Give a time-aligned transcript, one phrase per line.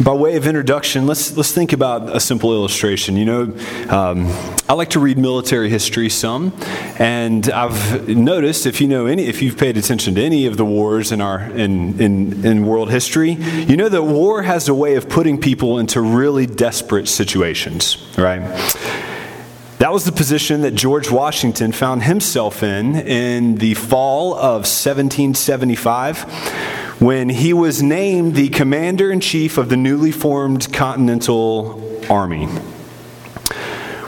[0.00, 3.18] by way of introduction, let's, let's think about a simple illustration.
[3.18, 3.42] You know,
[3.90, 4.26] um,
[4.66, 6.54] I like to read military history some,
[6.98, 10.64] and I've noticed if you know any, if you've paid attention to any of the
[10.64, 14.94] wars in our in, in, in world history, you know that war has a way
[14.94, 18.40] of putting people into really desperate situations, right?
[19.80, 27.00] That was the position that George Washington found himself in in the fall of 1775
[27.00, 32.44] when he was named the commander in chief of the newly formed Continental Army.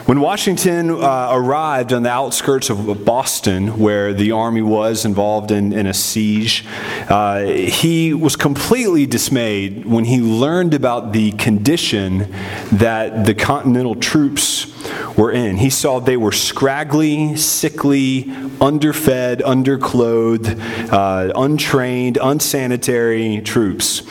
[0.05, 5.73] When Washington uh, arrived on the outskirts of Boston, where the army was involved in,
[5.73, 6.67] in a siege,
[7.09, 12.31] uh, he was completely dismayed when he learned about the condition
[12.73, 14.72] that the Continental troops
[15.17, 15.57] were in.
[15.57, 20.59] He saw they were scraggly, sickly, underfed, underclothed,
[20.91, 24.03] uh, untrained, unsanitary troops.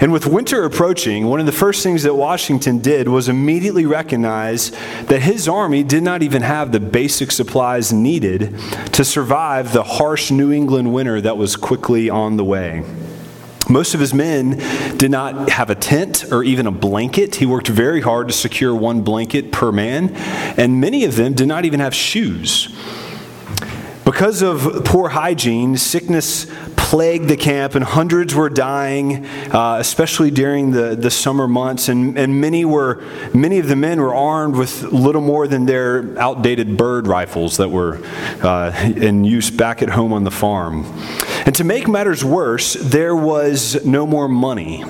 [0.00, 4.72] And with winter approaching, one of the first things that Washington did was immediately recognize
[5.04, 8.58] that his army did not even have the basic supplies needed
[8.94, 12.82] to survive the harsh New England winter that was quickly on the way.
[13.72, 14.58] Most of his men
[14.98, 17.36] did not have a tent or even a blanket.
[17.36, 20.14] He worked very hard to secure one blanket per man,
[20.58, 22.68] and many of them did not even have shoes.
[24.04, 26.44] Because of poor hygiene, sickness
[26.92, 31.88] plagued the camp, and hundreds were dying, uh, especially during the, the summer months.
[31.88, 36.14] And, and many, were, many of the men were armed with little more than their
[36.18, 37.98] outdated bird rifles that were
[38.42, 40.84] uh, in use back at home on the farm.
[41.46, 44.84] And to make matters worse, there was no more money.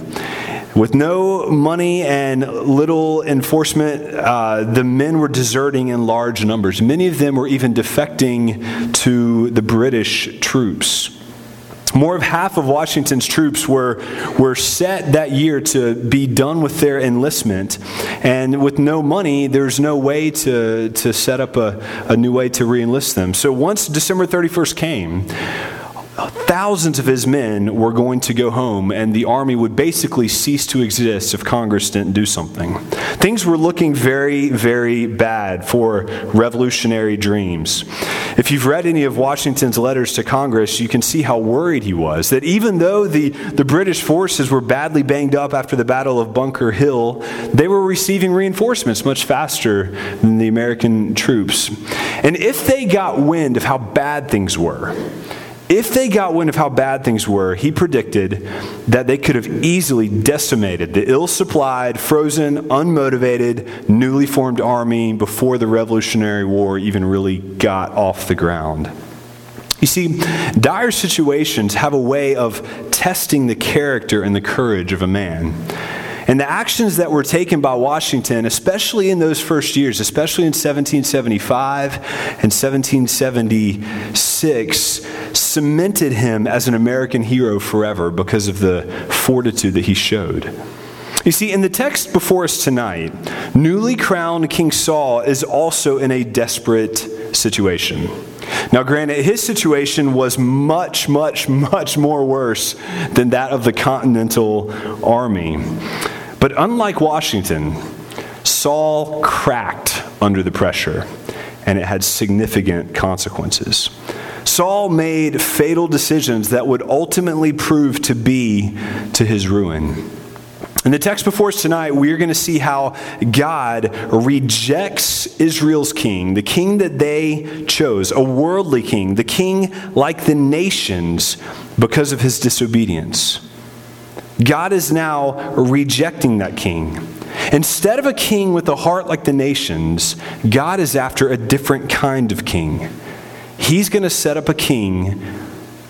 [0.75, 6.83] With no money and little enforcement, uh, the men were deserting in large numbers.
[6.83, 11.22] Many of them were even defecting to the British troops.
[11.95, 14.03] More of half of Washington's troops were,
[14.39, 17.79] were set that year to be done with their enlistment.
[18.25, 22.49] And with no money, there's no way to, to set up a, a new way
[22.51, 23.35] to re enlist them.
[23.35, 25.27] So once December 31st came,
[26.19, 30.29] Uh, thousands of his men were going to go home, and the army would basically
[30.29, 32.79] cease to exist if Congress didn't do something.
[33.17, 37.85] Things were looking very, very bad for revolutionary dreams.
[38.37, 41.95] If you've read any of Washington's letters to Congress, you can see how worried he
[41.95, 46.21] was that even though the, the British forces were badly banged up after the Battle
[46.21, 47.21] of Bunker Hill,
[47.55, 51.71] they were receiving reinforcements much faster than the American troops.
[52.23, 54.95] And if they got wind of how bad things were,
[55.73, 58.47] if they got wind of how bad things were, he predicted
[58.87, 65.57] that they could have easily decimated the ill supplied, frozen, unmotivated, newly formed army before
[65.57, 68.91] the Revolutionary War even really got off the ground.
[69.81, 70.21] You see,
[70.53, 75.55] dire situations have a way of testing the character and the courage of a man.
[76.33, 80.55] And the actions that were taken by Washington, especially in those first years, especially in
[80.55, 85.07] 1775 and 1776,
[85.39, 90.59] cemented him as an American hero forever because of the fortitude that he showed.
[91.23, 93.13] You see, in the text before us tonight,
[93.55, 98.09] newly crowned King Saul is also in a desperate situation.
[98.73, 102.75] Now, granted, his situation was much, much, much more worse
[103.11, 104.73] than that of the Continental
[105.05, 105.59] Army.
[106.43, 107.77] But unlike Washington,
[108.43, 111.07] Saul cracked under the pressure,
[111.67, 113.91] and it had significant consequences.
[114.43, 118.77] Saul made fatal decisions that would ultimately prove to be
[119.13, 120.11] to his ruin.
[120.85, 122.97] In the text before us tonight, we are going to see how
[123.31, 130.25] God rejects Israel's king, the king that they chose, a worldly king, the king like
[130.25, 131.37] the nations,
[131.79, 133.49] because of his disobedience.
[134.45, 137.09] God is now rejecting that king.
[137.53, 140.17] Instead of a king with a heart like the nations,
[140.49, 142.91] God is after a different kind of king.
[143.59, 145.23] He's going to set up a king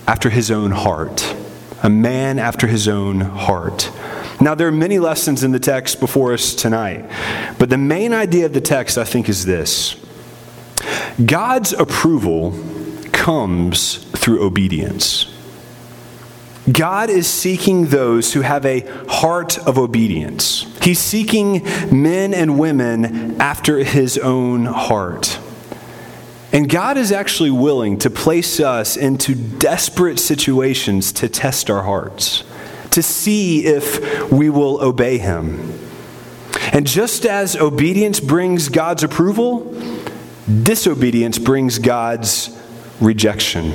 [0.06, 1.34] after his own heart,
[1.82, 3.90] a man after his own heart.
[4.40, 7.08] Now, there are many lessons in the text before us tonight,
[7.58, 9.96] but the main idea of the text, I think, is this
[11.25, 12.58] God's approval
[13.12, 15.31] comes through obedience.
[16.72, 20.66] God is seeking those who have a heart of obedience.
[20.82, 25.38] He's seeking men and women after his own heart.
[26.52, 32.44] And God is actually willing to place us into desperate situations to test our hearts,
[32.90, 35.78] to see if we will obey him.
[36.72, 39.74] And just as obedience brings God's approval,
[40.62, 42.58] disobedience brings God's
[43.00, 43.72] rejection.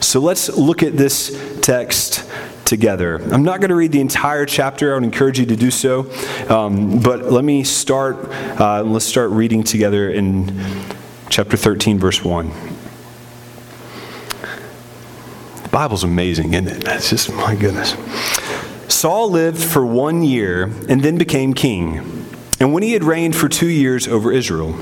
[0.00, 2.28] So let's look at this text
[2.64, 3.16] together.
[3.32, 4.92] I'm not going to read the entire chapter.
[4.92, 6.10] I would encourage you to do so.
[6.48, 8.16] Um, but let me start.
[8.60, 10.56] Uh, let's start reading together in
[11.28, 12.50] chapter 13, verse 1.
[15.62, 16.84] The Bible's amazing, isn't it?
[16.84, 17.96] That's just, my goodness.
[18.88, 22.26] Saul lived for one year and then became king.
[22.58, 24.74] And when he had reigned for two years over Israel,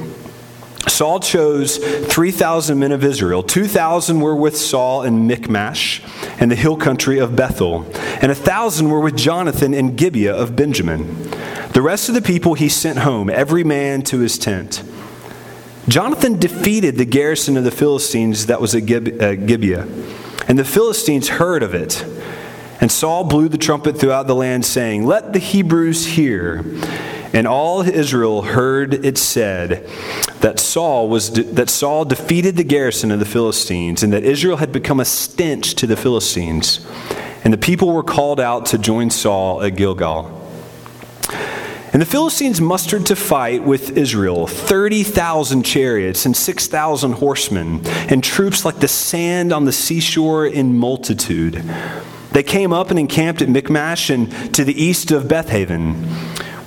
[0.90, 3.42] Saul chose 3,000 men of Israel.
[3.42, 6.02] 2,000 were with Saul in Michmash
[6.38, 7.84] and the hill country of Bethel,
[8.20, 11.30] and a 1,000 were with Jonathan in Gibeah of Benjamin.
[11.72, 14.82] The rest of the people he sent home, every man to his tent.
[15.88, 19.86] Jonathan defeated the garrison of the Philistines that was at uh, Gibeah,
[20.46, 22.04] and the Philistines heard of it.
[22.80, 26.64] And Saul blew the trumpet throughout the land, saying, Let the Hebrews hear.
[27.32, 29.86] And all Israel heard it said
[30.40, 34.56] that Saul was de- that Saul defeated the garrison of the Philistines and that Israel
[34.56, 36.86] had become a stench to the Philistines.
[37.44, 40.34] And the people were called out to join Saul at Gilgal.
[41.92, 48.64] And the Philistines mustered to fight with Israel 30,000 chariots and 6,000 horsemen, and troops
[48.64, 51.64] like the sand on the seashore in multitude.
[52.32, 56.04] They came up and encamped at Michmash and to the east of Bethaven.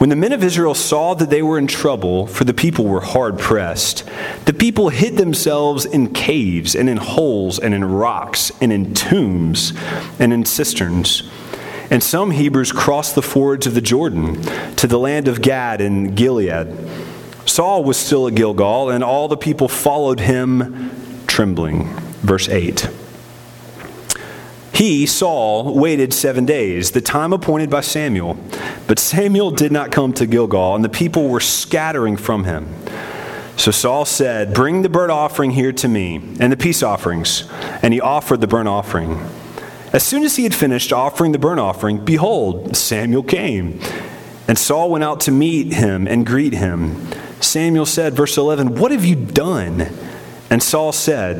[0.02, 3.02] When the men of Israel saw that they were in trouble, for the people were
[3.02, 4.04] hard pressed,
[4.46, 9.74] the people hid themselves in caves and in holes and in rocks and in tombs
[10.18, 11.30] and in cisterns.
[11.92, 14.42] And some Hebrews crossed the fords of the Jordan
[14.78, 16.76] to the land of Gad and Gilead.
[17.46, 20.90] Saul was still at Gilgal, and all the people followed him
[21.28, 21.94] trembling.
[22.24, 22.90] Verse 8.
[24.74, 28.38] He, Saul, waited seven days, the time appointed by Samuel.
[28.88, 32.74] But Samuel did not come to Gilgal, and the people were scattering from him.
[33.58, 37.48] So Saul said, Bring the burnt offering here to me, and the peace offerings.
[37.84, 39.20] And he offered the burnt offering.
[39.94, 43.80] As soon as he had finished offering the burnt offering, behold, Samuel came.
[44.48, 47.08] And Saul went out to meet him and greet him.
[47.42, 49.88] Samuel said, verse 11, What have you done?
[50.50, 51.40] And Saul said,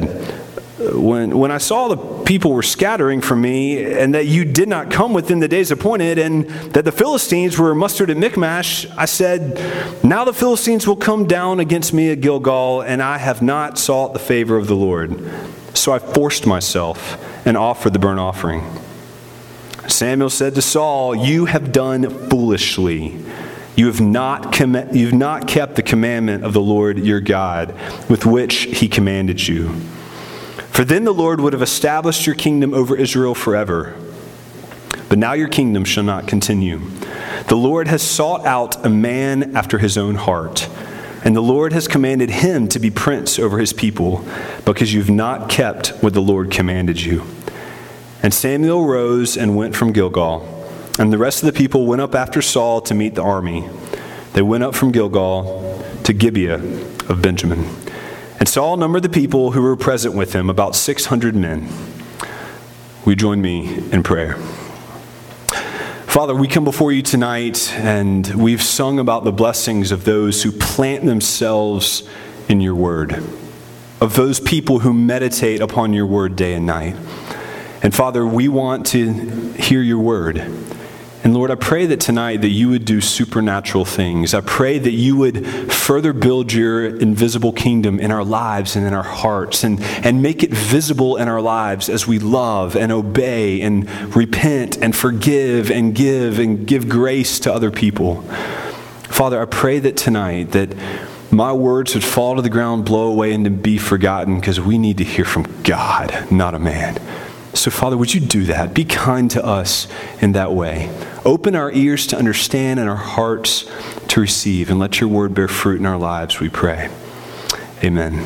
[0.94, 4.92] when, when I saw the people were scattering from me, and that you did not
[4.92, 9.60] come within the days appointed, and that the Philistines were mustered at Michmash, I said,
[10.04, 14.14] Now the Philistines will come down against me at Gilgal, and I have not sought
[14.14, 15.20] the favor of the Lord.
[15.74, 18.64] So I forced myself and offered the burnt offering.
[19.88, 23.20] Samuel said to Saul, You have done foolishly.
[23.76, 27.74] You have not, com- you've not kept the commandment of the Lord your God,
[28.10, 29.74] with which he commanded you.
[30.72, 33.96] For then the Lord would have established your kingdom over Israel forever.
[35.10, 36.80] But now your kingdom shall not continue.
[37.48, 40.70] The Lord has sought out a man after his own heart,
[41.26, 44.26] and the Lord has commanded him to be prince over his people,
[44.64, 47.24] because you've not kept what the Lord commanded you.
[48.24, 50.48] And Samuel rose and went from Gilgal,
[50.98, 53.68] and the rest of the people went up after Saul to meet the army.
[54.34, 56.56] They went up from Gilgal to Gibeah
[57.10, 57.68] of Benjamin.
[58.42, 61.70] And Saul numbered the people who were present with him, about 600 men.
[63.06, 64.34] We join me in prayer?
[66.08, 70.52] Father, we come before you tonight and we've sung about the blessings of those who
[70.52, 72.02] plant themselves
[72.50, 73.24] in your word,
[74.02, 76.96] of those people who meditate upon your word day and night.
[77.84, 79.14] And Father, we want to
[79.52, 80.52] hear your word.
[81.24, 84.34] And Lord, I pray that tonight that you would do supernatural things.
[84.34, 88.94] I pray that you would further build your invisible kingdom in our lives and in
[88.94, 93.62] our hearts and, and make it visible in our lives as we love and obey
[93.62, 98.24] and repent and forgive and give and give grace to other people.
[99.04, 100.76] Father, I pray that tonight that
[101.30, 104.98] my words would fall to the ground, blow away, and be forgotten because we need
[104.98, 107.00] to hear from God, not a man.
[107.54, 108.74] So, Father, would you do that?
[108.74, 109.88] Be kind to us
[110.22, 110.90] in that way.
[111.26, 113.70] Open our ears to understand and our hearts
[114.08, 116.90] to receive, and let your word bear fruit in our lives, we pray.
[117.84, 118.26] Amen.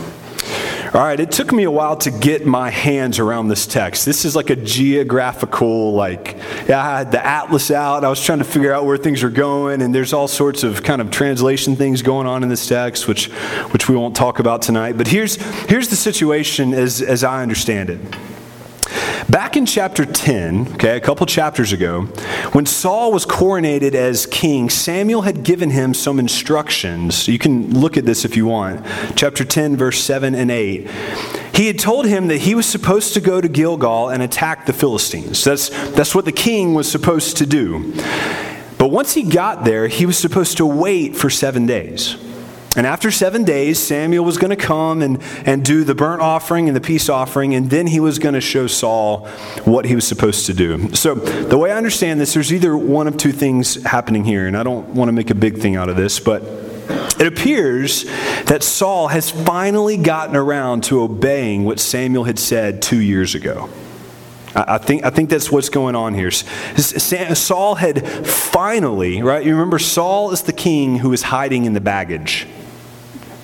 [0.94, 4.06] All right, it took me a while to get my hands around this text.
[4.06, 6.38] This is like a geographical, like,
[6.70, 8.06] yeah, I had the atlas out.
[8.06, 10.84] I was trying to figure out where things are going, and there's all sorts of
[10.84, 13.26] kind of translation things going on in this text, which,
[13.72, 14.98] which we won't talk about tonight.
[14.98, 18.00] But here's, here's the situation as, as I understand it.
[19.30, 22.04] Back in chapter 10, okay, a couple chapters ago,
[22.52, 27.28] when Saul was coronated as king, Samuel had given him some instructions.
[27.28, 28.86] You can look at this if you want.
[29.16, 30.88] Chapter 10, verse 7 and 8.
[31.56, 34.74] He had told him that he was supposed to go to Gilgal and attack the
[34.74, 35.44] Philistines.
[35.44, 37.94] That's, that's what the king was supposed to do.
[38.78, 42.16] But once he got there, he was supposed to wait for seven days.
[42.76, 46.68] And after seven days, Samuel was going to come and, and do the burnt offering
[46.68, 49.28] and the peace offering, and then he was going to show Saul
[49.64, 50.94] what he was supposed to do.
[50.94, 54.58] So, the way I understand this, there's either one of two things happening here, and
[54.58, 56.44] I don't want to make a big thing out of this, but
[57.18, 58.04] it appears
[58.46, 63.70] that Saul has finally gotten around to obeying what Samuel had said two years ago.
[64.54, 66.32] I think, I think that's what's going on here.
[66.32, 69.46] Saul had finally, right?
[69.46, 72.48] You remember, Saul is the king who is hiding in the baggage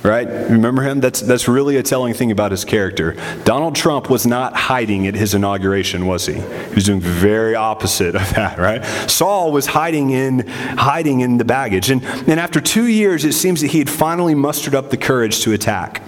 [0.04, 0.28] right?
[0.28, 1.00] Remember him?
[1.00, 3.16] That's, that's really a telling thing about his character.
[3.44, 6.34] Donald Trump was not hiding at his inauguration, was he?
[6.34, 8.84] He was doing the very opposite of that, right?
[9.10, 11.90] Saul was hiding in, hiding in the baggage.
[11.90, 15.42] And, and after two years, it seems that he had finally mustered up the courage
[15.42, 16.02] to attack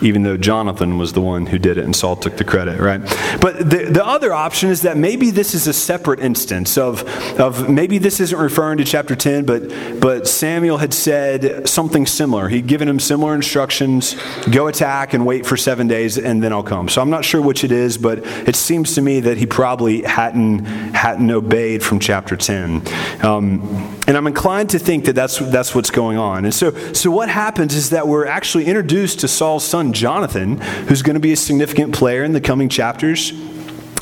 [0.00, 3.00] even though Jonathan was the one who did it and Saul took the credit, right?
[3.40, 7.04] But the, the other option is that maybe this is a separate instance of,
[7.40, 12.48] of maybe this isn't referring to chapter 10, but, but Samuel had said something similar.
[12.48, 14.16] He'd given him similar instructions
[14.50, 16.88] go attack and wait for seven days, and then I'll come.
[16.88, 20.02] So I'm not sure which it is, but it seems to me that he probably
[20.02, 20.64] hadn't,
[20.94, 22.82] hadn't obeyed from chapter 10.
[23.24, 26.46] Um, and I'm inclined to think that that's, that's what's going on.
[26.46, 30.56] And so, so what happens is that we're actually introduced to Saul's son Jonathan,
[30.88, 33.34] who's going to be a significant player in the coming chapters.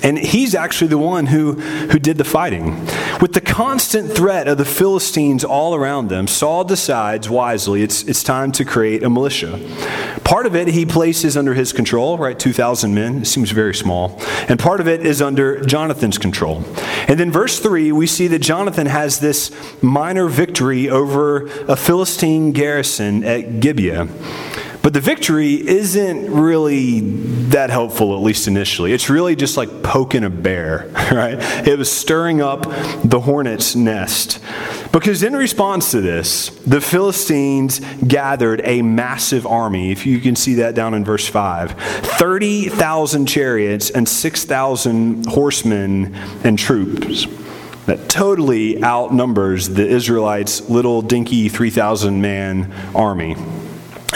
[0.02, 2.86] And he's actually the one who, who did the fighting.
[3.20, 8.22] With the constant threat of the Philistines all around them, Saul decides wisely it's, it's
[8.22, 9.58] time to create a militia.
[10.24, 12.38] Part of it he places under his control, right?
[12.38, 13.22] 2,000 men.
[13.22, 14.20] It seems very small.
[14.48, 16.64] And part of it is under Jonathan's control.
[17.08, 19.50] And then, verse 3, we see that Jonathan has this
[19.82, 24.08] minor victory over a Philistine garrison at Gibeah.
[24.86, 28.92] But the victory isn't really that helpful, at least initially.
[28.92, 31.36] It's really just like poking a bear, right?
[31.66, 32.62] It was stirring up
[33.02, 34.38] the hornet's nest.
[34.92, 39.90] Because in response to this, the Philistines gathered a massive army.
[39.90, 46.14] If you can see that down in verse 5 30,000 chariots and 6,000 horsemen
[46.44, 47.26] and troops
[47.86, 53.34] that totally outnumbers the Israelites' little dinky 3,000 man army.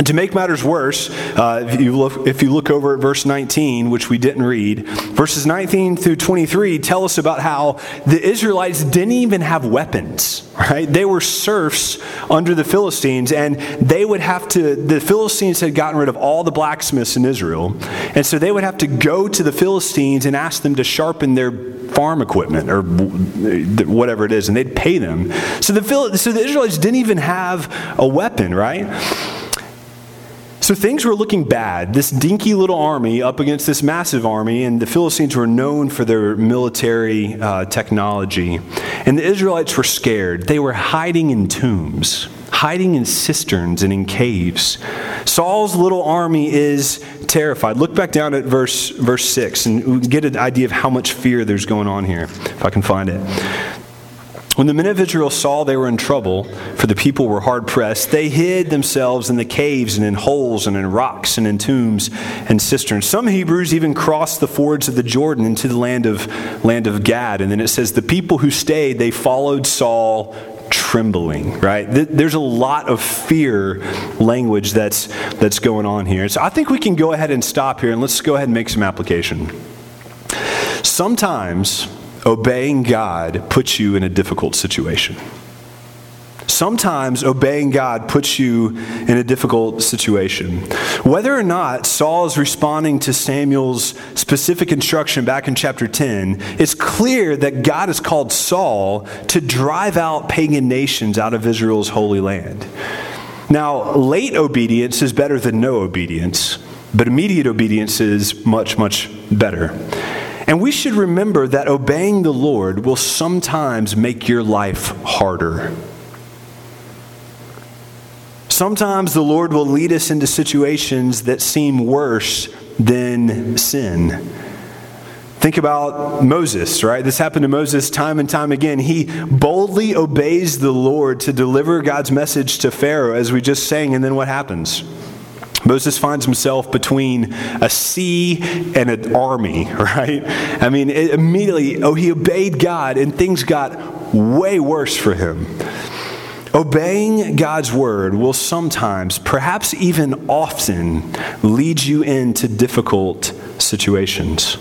[0.00, 3.26] And to make matters worse, uh, if, you look, if you look over at verse
[3.26, 8.82] 19, which we didn't read, verses 19 through 23 tell us about how the Israelites
[8.82, 10.90] didn't even have weapons, right?
[10.90, 11.98] They were serfs
[12.30, 16.44] under the Philistines, and they would have to, the Philistines had gotten rid of all
[16.44, 17.76] the blacksmiths in Israel,
[18.14, 21.34] and so they would have to go to the Philistines and ask them to sharpen
[21.34, 21.52] their
[21.90, 25.30] farm equipment or whatever it is, and they'd pay them.
[25.60, 28.86] So the, so the Israelites didn't even have a weapon, right?
[30.70, 31.94] So things were looking bad.
[31.94, 36.04] This dinky little army up against this massive army, and the Philistines were known for
[36.04, 38.60] their military uh, technology.
[39.04, 40.46] And the Israelites were scared.
[40.46, 44.78] They were hiding in tombs, hiding in cisterns and in caves.
[45.24, 47.76] Saul's little army is terrified.
[47.76, 51.44] Look back down at verse, verse 6 and get an idea of how much fear
[51.44, 53.20] there's going on here, if I can find it.
[54.60, 57.66] When the men of Israel saw they were in trouble, for the people were hard
[57.66, 61.56] pressed, they hid themselves in the caves and in holes and in rocks and in
[61.56, 62.10] tombs
[62.46, 63.06] and cisterns.
[63.06, 66.26] Some Hebrews even crossed the fords of the Jordan into the land of,
[66.62, 67.40] land of Gad.
[67.40, 70.36] And then it says, The people who stayed, they followed Saul
[70.68, 71.86] trembling, right?
[71.88, 73.78] There's a lot of fear
[74.20, 76.28] language that's, that's going on here.
[76.28, 78.54] So I think we can go ahead and stop here and let's go ahead and
[78.54, 79.50] make some application.
[80.82, 81.88] Sometimes
[82.26, 85.16] obeying God puts you in a difficult situation.
[86.46, 90.58] Sometimes obeying God puts you in a difficult situation.
[91.04, 96.74] Whether or not Saul is responding to Samuel's specific instruction back in chapter 10, it's
[96.74, 102.20] clear that God has called Saul to drive out pagan nations out of Israel's holy
[102.20, 102.66] land.
[103.48, 106.58] Now, late obedience is better than no obedience,
[106.94, 109.68] but immediate obedience is much, much better.
[110.50, 115.72] And we should remember that obeying the Lord will sometimes make your life harder.
[118.48, 122.48] Sometimes the Lord will lead us into situations that seem worse
[122.80, 124.28] than sin.
[125.38, 127.04] Think about Moses, right?
[127.04, 128.80] This happened to Moses time and time again.
[128.80, 133.94] He boldly obeys the Lord to deliver God's message to Pharaoh, as we just sang,
[133.94, 134.82] and then what happens?
[135.70, 138.42] Moses finds himself between a sea
[138.74, 140.24] and an army, right?
[140.60, 145.46] I mean, immediately, oh, he obeyed God, and things got way worse for him.
[146.52, 151.12] Obeying God's word will sometimes, perhaps even often,
[151.44, 154.56] lead you into difficult situations.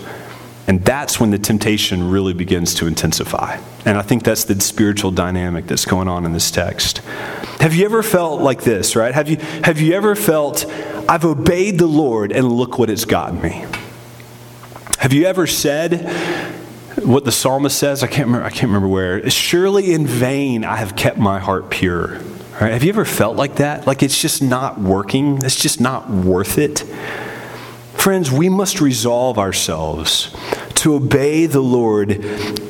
[0.68, 3.58] And that's when the temptation really begins to intensify.
[3.84, 7.02] And I think that's the spiritual dynamic that's going on in this text.
[7.60, 9.12] Have you ever felt like this, right?
[9.14, 10.64] Have you, have you ever felt,
[11.06, 13.66] I've obeyed the Lord and look what it's gotten me?
[14.96, 16.08] Have you ever said,
[17.04, 19.28] what the psalmist says, I can't remember, I can't remember where.
[19.28, 22.18] Surely in vain I have kept my heart pure.
[22.58, 22.72] Right?
[22.72, 23.86] Have you ever felt like that?
[23.86, 25.44] Like it's just not working?
[25.44, 26.80] It's just not worth it?
[27.92, 30.34] Friends, we must resolve ourselves
[30.76, 32.24] to obey the Lord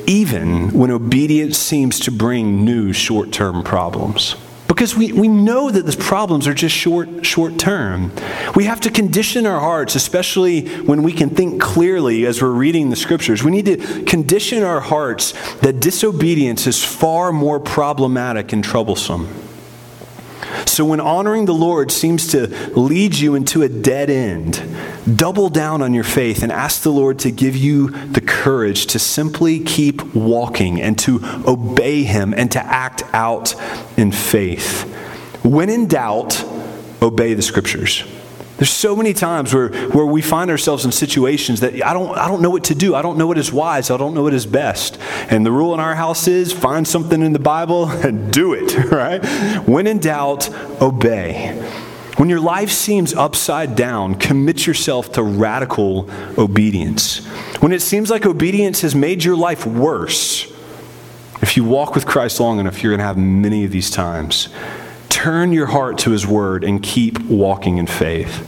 [0.05, 4.35] even when obedience seems to bring new short term problems.
[4.71, 8.13] Because we, we know that the problems are just short, short term.
[8.55, 12.89] We have to condition our hearts, especially when we can think clearly as we're reading
[12.89, 13.43] the scriptures.
[13.43, 19.27] We need to condition our hearts that disobedience is far more problematic and troublesome.
[20.65, 24.63] So, when honoring the Lord seems to lead you into a dead end,
[25.15, 28.99] double down on your faith and ask the Lord to give you the courage to
[28.99, 33.55] simply keep walking and to obey Him and to act out
[33.97, 34.83] in faith.
[35.43, 36.43] When in doubt,
[37.01, 38.03] obey the Scriptures.
[38.61, 42.27] There's so many times where, where we find ourselves in situations that I don't, I
[42.27, 42.93] don't know what to do.
[42.93, 43.89] I don't know what is wise.
[43.89, 44.99] I don't know what is best.
[45.31, 48.91] And the rule in our house is find something in the Bible and do it,
[48.91, 49.25] right?
[49.67, 50.47] When in doubt,
[50.79, 51.57] obey.
[52.21, 57.25] When your life seems upside down, commit yourself to radical obedience.
[57.61, 60.45] When it seems like obedience has made your life worse,
[61.41, 64.49] if you walk with Christ long enough, you're going to have many of these times.
[65.09, 68.47] Turn your heart to His Word and keep walking in faith.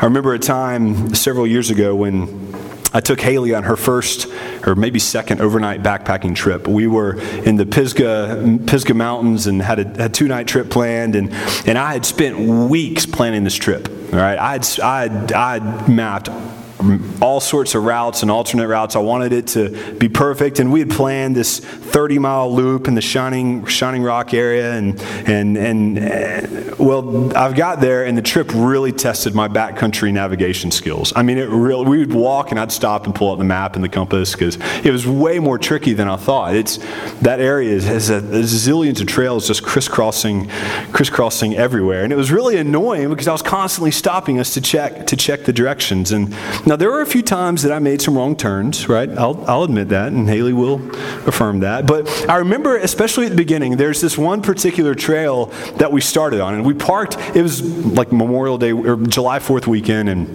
[0.00, 2.47] I remember a time several years ago when
[2.92, 4.26] I took Haley on her first
[4.66, 6.66] or maybe second overnight backpacking trip.
[6.66, 11.14] We were in the Pisgah, Pisgah Mountains and had a, a two night trip planned,
[11.14, 11.32] and,
[11.66, 13.88] and I had spent weeks planning this trip.
[14.12, 16.28] All right, I had, I had, I had mapped
[17.20, 18.94] all sorts of routes and alternate routes.
[18.94, 22.94] I wanted it to be perfect, and we had planned this 30 mile loop in
[22.94, 28.22] the Shining Shining Rock area, and and and uh, well, I've got there, and the
[28.22, 31.12] trip really tested my backcountry navigation skills.
[31.16, 33.74] I mean, it really we would walk, and I'd stop and pull out the map
[33.74, 36.54] and the compass because it was way more tricky than I thought.
[36.54, 36.78] It's
[37.22, 40.48] that area has a, a zillions of trails just crisscrossing
[40.92, 45.08] crisscrossing everywhere, and it was really annoying because I was constantly stopping us to check
[45.08, 46.32] to check the directions and
[46.68, 49.08] now, there were a few times that I made some wrong turns, right?
[49.08, 50.74] I'll, I'll admit that, and Haley will
[51.26, 51.86] affirm that.
[51.86, 56.40] But I remember, especially at the beginning, there's this one particular trail that we started
[56.40, 60.28] on, and we parked, it was like Memorial Day or July 4th weekend, and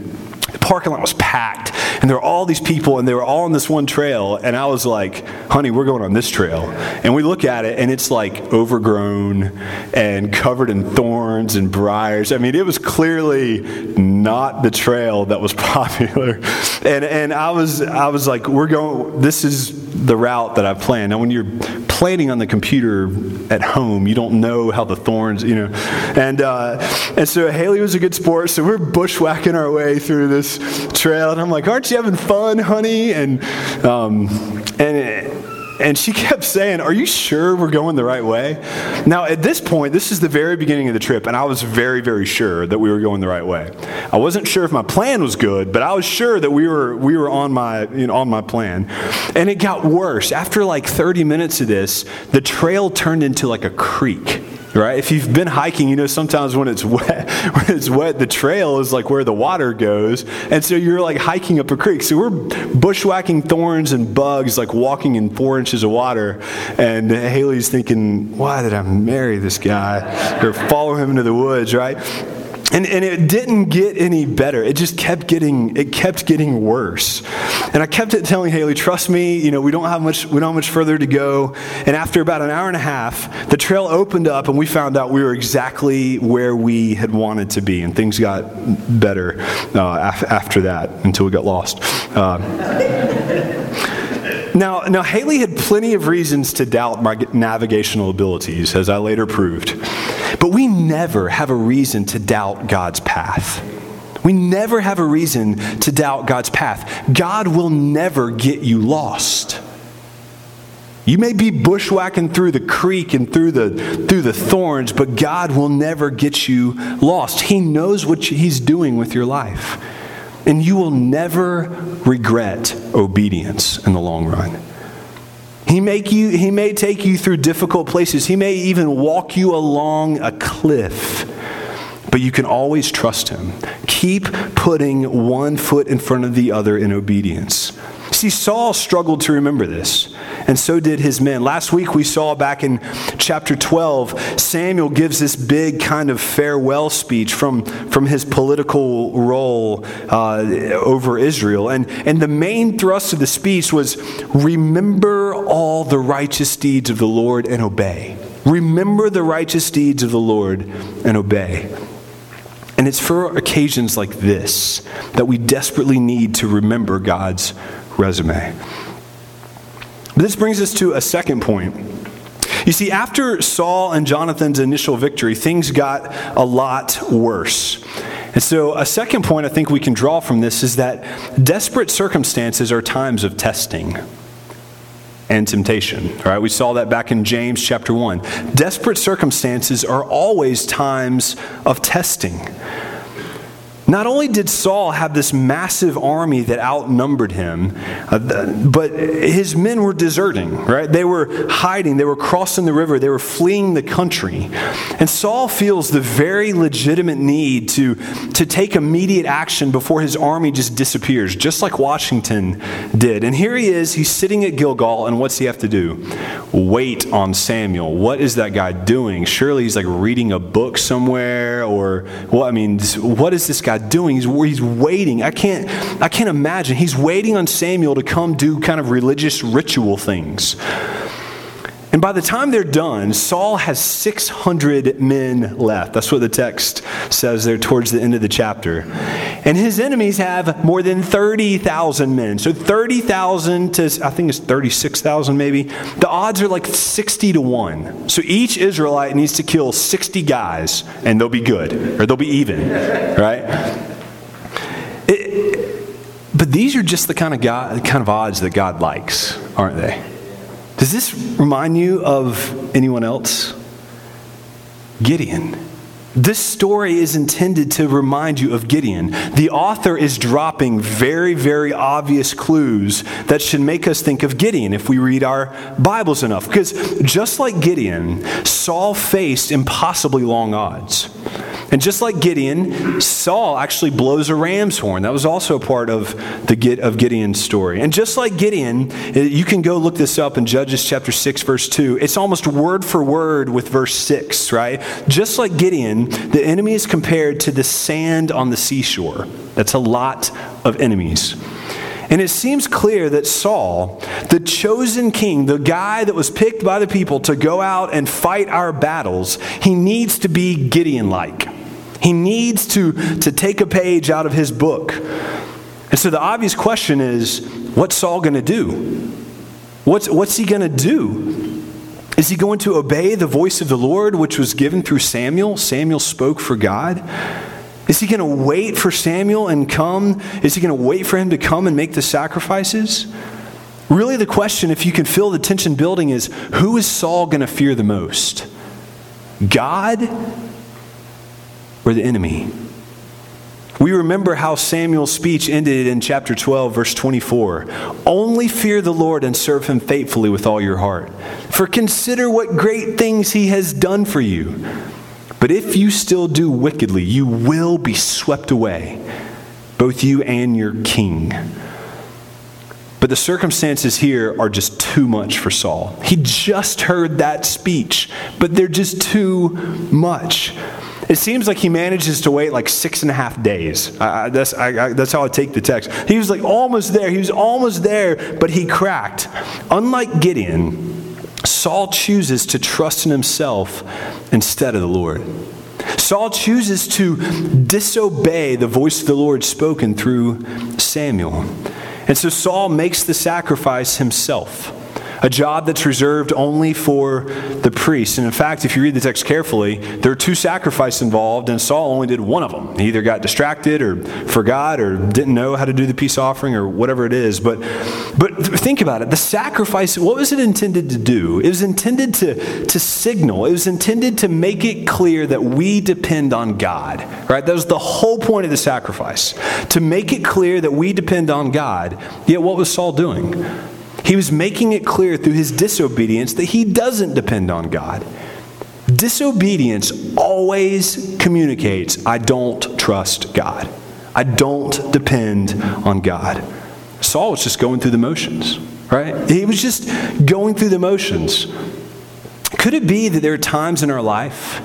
[0.52, 1.72] the parking lot was packed
[2.04, 4.56] and there were all these people and they were all on this one trail and
[4.56, 6.72] i was like honey we're going on this trail.
[7.04, 9.58] And we look at it and it's like overgrown
[9.94, 12.32] and covered in thorns and briars.
[12.32, 13.60] I mean it was clearly
[13.96, 16.40] not the trail that was popular.
[16.84, 20.80] And and i was i was like we're going this is the route that i've
[20.80, 21.12] planned.
[21.12, 21.52] Now when you're
[21.88, 23.10] planning on the computer
[23.54, 25.68] at home you don't know how the thorns you know.
[26.16, 26.80] And uh,
[27.16, 30.58] and so haley was a good sport so we're bushwhacking our way through this
[30.94, 31.32] trail.
[31.32, 33.14] And I'm like, aren't you having fun, honey?
[33.14, 33.44] And,
[33.84, 34.28] um,
[34.80, 35.28] and,
[35.80, 38.54] and she kept saying, Are you sure we're going the right way?
[39.06, 41.62] Now, at this point, this is the very beginning of the trip, and I was
[41.62, 43.72] very, very sure that we were going the right way.
[44.12, 46.96] I wasn't sure if my plan was good, but I was sure that we were,
[46.96, 48.88] we were on, my, you know, on my plan.
[49.36, 50.32] And it got worse.
[50.32, 54.42] After like 30 minutes of this, the trail turned into like a creek
[54.74, 54.98] right?
[54.98, 58.80] If you've been hiking, you know sometimes when it's wet, when it's wet, the trail
[58.80, 62.02] is like where the water goes, and so you're like hiking up a creek.
[62.02, 66.42] So we're bushwhacking thorns and bugs, like walking in four inches of water,
[66.78, 71.74] and Haley's thinking, "Why did I marry this guy?" or follow him into the woods,
[71.74, 71.98] right?
[72.74, 74.64] And, and it didn't get any better.
[74.64, 77.22] It just kept getting it kept getting worse.
[77.72, 80.40] And I kept it telling Haley, trust me, you know, we don't have much we
[80.40, 81.54] don't have much further to go.
[81.86, 84.98] And after about an hour and a half, the trail opened up and we found
[84.98, 87.84] out we were exactly where we had wanted to be.
[87.84, 88.44] And things got
[89.00, 89.40] better
[89.76, 91.78] uh, af- after that until we got lost.
[92.16, 92.40] Uh,
[94.54, 99.26] now, now, Haley had plenty of reasons to doubt my navigational abilities, as I later
[99.26, 99.80] proved.
[100.40, 103.64] But we never have a reason to doubt God's path.
[104.24, 107.12] We never have a reason to doubt God's path.
[107.12, 109.60] God will never get you lost.
[111.06, 115.52] You may be bushwhacking through the creek and through the, through the thorns, but God
[115.52, 117.42] will never get you lost.
[117.42, 119.84] He knows what He's doing with your life.
[120.46, 121.70] And you will never
[122.06, 124.60] regret obedience in the long run.
[125.68, 128.26] He, make you, he may take you through difficult places.
[128.28, 131.26] He may even walk you along a cliff,
[132.12, 133.54] but you can always trust him.
[133.88, 134.26] Keep
[134.56, 137.72] putting one foot in front of the other in obedience.
[138.24, 140.08] See, Saul struggled to remember this,
[140.48, 141.44] and so did his men.
[141.44, 142.80] Last week we saw back in
[143.18, 149.86] chapter 12, Samuel gives this big kind of farewell speech from, from his political role
[150.08, 150.38] uh,
[150.86, 151.68] over Israel.
[151.68, 153.98] And, and the main thrust of the speech was
[154.34, 158.18] remember all the righteous deeds of the Lord and obey.
[158.46, 160.62] Remember the righteous deeds of the Lord
[161.04, 161.70] and obey.
[162.78, 164.82] And it's for occasions like this
[165.14, 167.54] that we desperately need to remember God's
[167.98, 168.56] resume.
[170.16, 171.76] This brings us to a second point.
[172.66, 177.84] You see, after Saul and Jonathan's initial victory, things got a lot worse.
[178.34, 181.04] And so, a second point I think we can draw from this is that
[181.44, 183.98] desperate circumstances are times of testing
[185.30, 186.10] and temptation.
[186.20, 188.20] All right, we saw that back in James chapter 1.
[188.54, 192.40] Desperate circumstances are always times of testing.
[193.88, 197.74] Not only did Saul have this massive army that outnumbered him,
[198.08, 200.90] uh, but his men were deserting, right?
[200.90, 204.50] They were hiding, they were crossing the river, they were fleeing the country.
[205.00, 207.96] And Saul feels the very legitimate need to,
[208.34, 212.62] to take immediate action before his army just disappears, just like Washington
[212.98, 213.24] did.
[213.24, 216.10] And here he is, he's sitting at Gilgal, and what's he have to do?
[216.54, 217.96] Wait on Samuel.
[217.96, 219.26] What is that guy doing?
[219.26, 223.73] Surely he's like reading a book somewhere, or, well, I mean, what is this guy?
[223.78, 224.16] God doing?
[224.16, 225.24] He's, he's waiting.
[225.24, 225.68] I can't,
[226.02, 226.78] I can't imagine.
[226.78, 230.56] He's waiting on Samuel to come do kind of religious ritual things.
[231.94, 235.94] And by the time they're done, Saul has 600 men left.
[235.94, 238.82] That's what the text says there towards the end of the chapter.
[239.46, 242.40] And his enemies have more than 30,000 men.
[242.40, 245.64] So 30,000 to, I think it's 36,000 maybe.
[246.00, 248.10] The odds are like 60 to 1.
[248.10, 252.26] So each Israelite needs to kill 60 guys and they'll be good, or they'll be
[252.26, 252.72] even,
[253.20, 253.44] right?
[255.08, 259.38] It, but these are just the kind of, God, kind of odds that God likes,
[259.56, 260.13] aren't they?
[260.84, 263.54] Does this remind you of anyone else?
[265.02, 265.56] Gideon.
[266.16, 269.08] This story is intended to remind you of Gideon.
[269.34, 274.74] The author is dropping very, very obvious clues that should make us think of Gideon
[274.74, 275.48] if we read our
[275.80, 276.46] Bibles enough.
[276.46, 276.72] Because
[277.02, 281.10] just like Gideon, Saul faced impossibly long odds.
[281.74, 285.02] And just like Gideon, Saul actually blows a ram's horn.
[285.02, 286.14] That was also a part of
[286.46, 287.82] the of Gideon's story.
[287.82, 291.68] And just like Gideon, you can go look this up in Judges chapter 6 verse
[291.68, 291.98] 2.
[292.00, 294.84] It's almost word for word with verse 6, right?
[295.08, 299.26] Just like Gideon, the enemy is compared to the sand on the seashore.
[299.56, 300.32] That's a lot
[300.66, 301.36] of enemies.
[302.10, 306.80] And it seems clear that Saul, the chosen king, the guy that was picked by
[306.80, 311.48] the people to go out and fight our battles, he needs to be Gideon like.
[312.02, 314.94] He needs to, to take a page out of his book.
[314.94, 319.12] And so the obvious question is what's Saul going to do?
[319.86, 321.53] What's, what's he going to do?
[322.18, 325.58] Is he going to obey the voice of the Lord, which was given through Samuel?
[325.58, 327.04] Samuel spoke for God.
[327.88, 330.22] Is he going to wait for Samuel and come?
[330.42, 333.08] Is he going to wait for him to come and make the sacrifices?
[333.90, 337.42] Really, the question, if you can feel the tension building, is who is Saul going
[337.42, 338.48] to fear the most?
[339.48, 340.02] God
[341.84, 342.52] or the enemy.
[343.80, 347.66] We remember how Samuel's speech ended in chapter 12, verse 24.
[348.06, 351.12] Only fear the Lord and serve him faithfully with all your heart.
[351.50, 354.64] For consider what great things he has done for you.
[355.40, 359.04] But if you still do wickedly, you will be swept away,
[359.78, 361.34] both you and your king.
[363.02, 366.00] But the circumstances here are just too much for Saul.
[366.04, 368.10] He just heard that speech,
[368.40, 369.50] but they're just too
[369.92, 370.54] much.
[371.10, 374.00] It seems like he manages to wait like six and a half days.
[374.00, 375.92] I, that's, I, that's how I take the text.
[376.08, 377.10] He was like almost there.
[377.10, 379.28] He was almost there, but he cracked.
[379.70, 383.84] Unlike Gideon, Saul chooses to trust in himself
[384.34, 385.22] instead of the Lord.
[385.98, 387.18] Saul chooses to
[387.66, 391.46] disobey the voice of the Lord spoken through Samuel.
[392.08, 394.80] And so Saul makes the sacrifice himself.
[395.24, 397.22] A job that's reserved only for
[397.62, 398.18] the priests.
[398.18, 401.60] And in fact, if you read the text carefully, there are two sacrifices involved, and
[401.60, 402.78] Saul only did one of them.
[402.78, 406.56] He either got distracted or forgot or didn't know how to do the peace offering
[406.56, 407.40] or whatever it is.
[407.40, 407.60] But,
[408.18, 409.10] but think about it.
[409.10, 411.40] The sacrifice, what was it intended to do?
[411.40, 415.80] It was intended to, to signal, it was intended to make it clear that we
[415.80, 417.46] depend on God, right?
[417.46, 419.34] That was the whole point of the sacrifice,
[419.70, 421.98] to make it clear that we depend on God.
[422.28, 423.46] Yet what was Saul doing?
[424.04, 428.06] He was making it clear through his disobedience that he doesn't depend on God.
[428.88, 433.70] Disobedience always communicates, I don't trust God.
[434.16, 436.44] I don't depend on God.
[437.02, 438.60] Saul was just going through the motions,
[438.92, 439.30] right?
[439.30, 439.88] He was just
[440.26, 441.48] going through the motions.
[442.60, 444.58] Could it be that there are times in our life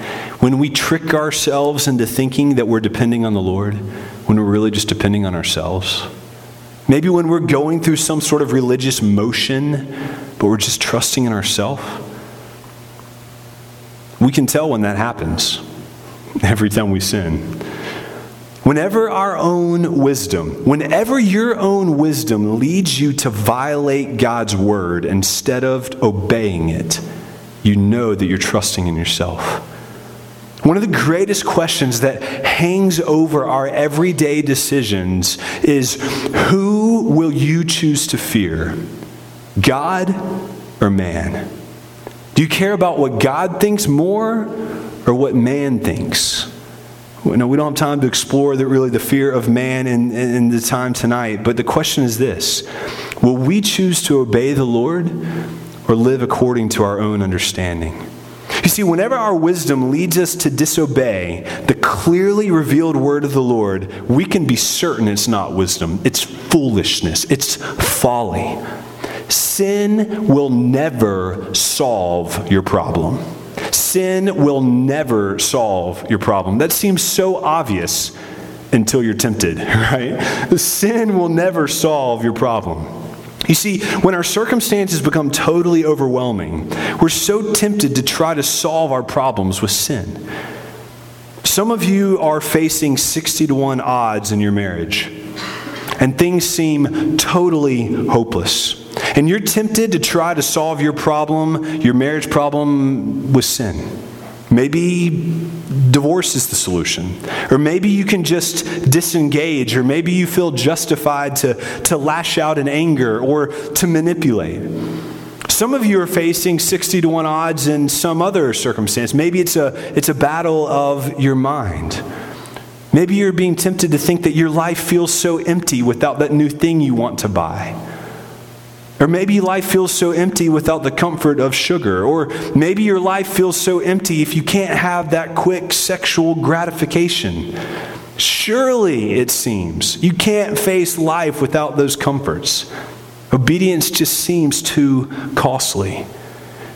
[0.43, 3.75] when we trick ourselves into thinking that we're depending on the Lord
[4.27, 6.07] when we're really just depending on ourselves?
[6.89, 9.95] Maybe when we're going through some sort of religious motion,
[10.39, 11.83] but we're just trusting in ourselves.
[14.19, 15.61] We can tell when that happens
[16.43, 17.61] every time we sin.
[18.65, 25.65] Whenever our own wisdom, whenever your own wisdom leads you to violate God's word instead
[25.65, 27.01] of obeying it,
[27.63, 29.65] you know that you're trusting in yourself.
[30.65, 35.95] One of the greatest questions that hangs over our everyday decisions is
[36.51, 36.68] who
[37.19, 38.79] will you choose to fear?
[39.61, 40.15] God
[40.81, 41.51] or man?
[42.37, 44.45] Do you care about what God thinks more
[45.05, 46.49] or what man thinks?
[47.25, 50.49] No, we don't have time to explore the, really the fear of man in, in
[50.51, 52.63] the time tonight, but the question is this
[53.21, 55.11] Will we choose to obey the Lord
[55.89, 58.08] or live according to our own understanding?
[58.63, 63.43] You see, whenever our wisdom leads us to disobey the clearly revealed word of the
[63.43, 66.01] Lord, we can be certain it's not wisdom.
[66.05, 67.25] It's foolishness.
[67.25, 68.59] It's folly.
[69.29, 73.25] Sin will never solve your problem.
[73.73, 76.59] Sin will never solve your problem.
[76.59, 78.17] That seems so obvious
[78.73, 80.19] until you're tempted, right?
[80.57, 82.87] Sin will never solve your problem.
[83.49, 86.69] You see, when our circumstances become totally overwhelming,
[87.01, 90.29] we're so tempted to try to solve our problems with sin.
[91.45, 95.11] Some of you are facing 60 to 1 odds in your marriage,
[95.99, 98.85] and things seem totally hopeless.
[99.17, 104.08] And you're tempted to try to solve your problem, your marriage problem, with sin.
[104.51, 105.11] Maybe
[105.91, 107.19] divorce is the solution.
[107.51, 112.57] Or maybe you can just disengage, or maybe you feel justified to, to lash out
[112.57, 114.63] in anger or to manipulate.
[115.49, 119.13] Some of you are facing 60 to 1 odds in some other circumstance.
[119.13, 122.03] Maybe it's a, it's a battle of your mind.
[122.93, 126.49] Maybe you're being tempted to think that your life feels so empty without that new
[126.49, 127.88] thing you want to buy.
[129.01, 132.05] Or maybe life feels so empty without the comfort of sugar.
[132.05, 137.57] Or maybe your life feels so empty if you can't have that quick sexual gratification.
[138.17, 142.73] Surely, it seems, you can't face life without those comforts.
[143.33, 145.07] Obedience just seems too
[145.37, 146.05] costly.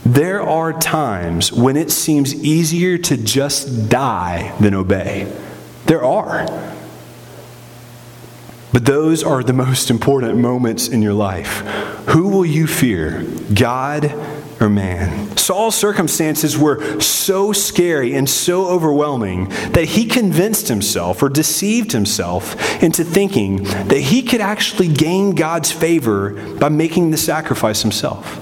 [0.05, 5.33] There are times when it seems easier to just die than obey.
[5.87, 6.72] There are.
[8.73, 11.59] But those are the most important moments in your life.
[12.09, 13.23] Who will you fear,
[13.55, 14.13] God
[14.61, 15.37] or man?
[15.37, 22.83] Saul's circumstances were so scary and so overwhelming that he convinced himself or deceived himself
[22.83, 28.39] into thinking that he could actually gain God's favor by making the sacrifice himself.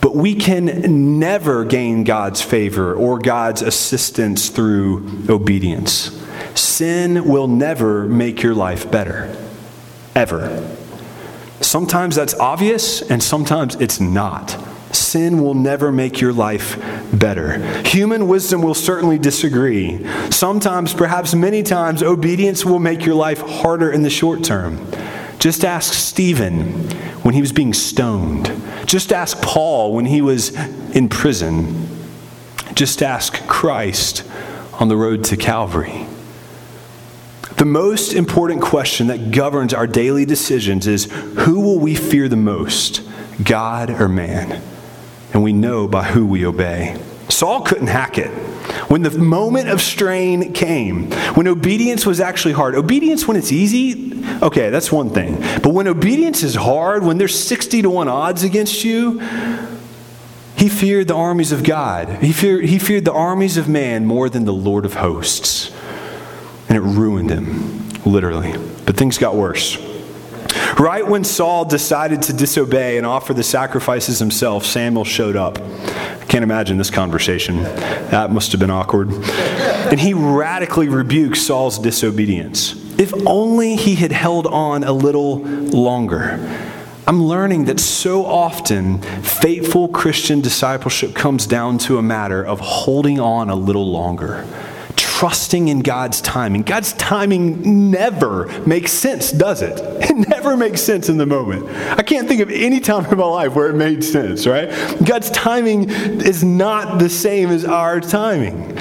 [0.00, 6.25] But we can never gain God's favor or God's assistance through obedience.
[6.56, 9.36] Sin will never make your life better.
[10.14, 10.66] Ever.
[11.60, 14.56] Sometimes that's obvious, and sometimes it's not.
[14.92, 16.78] Sin will never make your life
[17.12, 17.58] better.
[17.82, 20.06] Human wisdom will certainly disagree.
[20.30, 24.86] Sometimes, perhaps many times, obedience will make your life harder in the short term.
[25.38, 26.90] Just ask Stephen
[27.22, 28.50] when he was being stoned.
[28.86, 30.54] Just ask Paul when he was
[30.94, 31.88] in prison.
[32.74, 34.24] Just ask Christ
[34.74, 36.05] on the road to Calvary.
[37.56, 42.36] The most important question that governs our daily decisions is who will we fear the
[42.36, 43.00] most,
[43.42, 44.62] God or man?
[45.32, 47.00] And we know by who we obey.
[47.30, 48.28] Saul couldn't hack it.
[48.90, 54.22] When the moment of strain came, when obedience was actually hard, obedience when it's easy,
[54.42, 55.36] okay, that's one thing.
[55.62, 59.18] But when obedience is hard, when there's 60 to 1 odds against you,
[60.56, 62.22] he feared the armies of God.
[62.22, 65.72] He feared, he feared the armies of man more than the Lord of hosts
[66.68, 68.52] and it ruined him, literally.
[68.84, 69.78] But things got worse.
[70.78, 75.58] Right when Saul decided to disobey and offer the sacrifices himself, Samuel showed up.
[75.58, 77.62] I can't imagine this conversation.
[77.62, 79.10] That must have been awkward.
[79.12, 82.74] And he radically rebuked Saul's disobedience.
[82.98, 86.38] If only he had held on a little longer.
[87.06, 93.20] I'm learning that so often faithful Christian discipleship comes down to a matter of holding
[93.20, 94.44] on a little longer
[95.16, 96.60] trusting in God's timing.
[96.60, 99.80] God's timing never makes sense, does it?
[100.16, 101.68] It never makes sense in the moment.
[101.98, 104.68] I can't think of any time in my life where it made sense, right?
[105.04, 108.78] God's timing is not the same as our timing.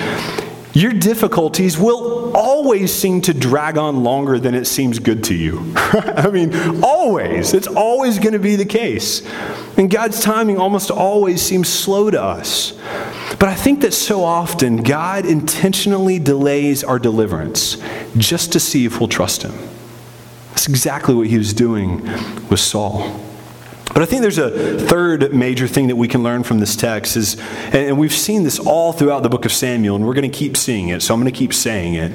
[0.75, 5.71] Your difficulties will always seem to drag on longer than it seems good to you.
[5.77, 7.53] I mean, always.
[7.53, 9.25] It's always going to be the case.
[9.77, 12.73] And God's timing almost always seems slow to us.
[13.39, 17.81] But I think that so often God intentionally delays our deliverance
[18.17, 19.53] just to see if we'll trust Him.
[20.49, 22.03] That's exactly what He was doing
[22.49, 23.24] with Saul.
[23.93, 27.15] But I think there's a third major thing that we can learn from this text
[27.15, 27.39] is,
[27.71, 30.57] and we've seen this all throughout the book of Samuel, and we're going to keep
[30.57, 32.11] seeing it, so I'm going to keep saying it,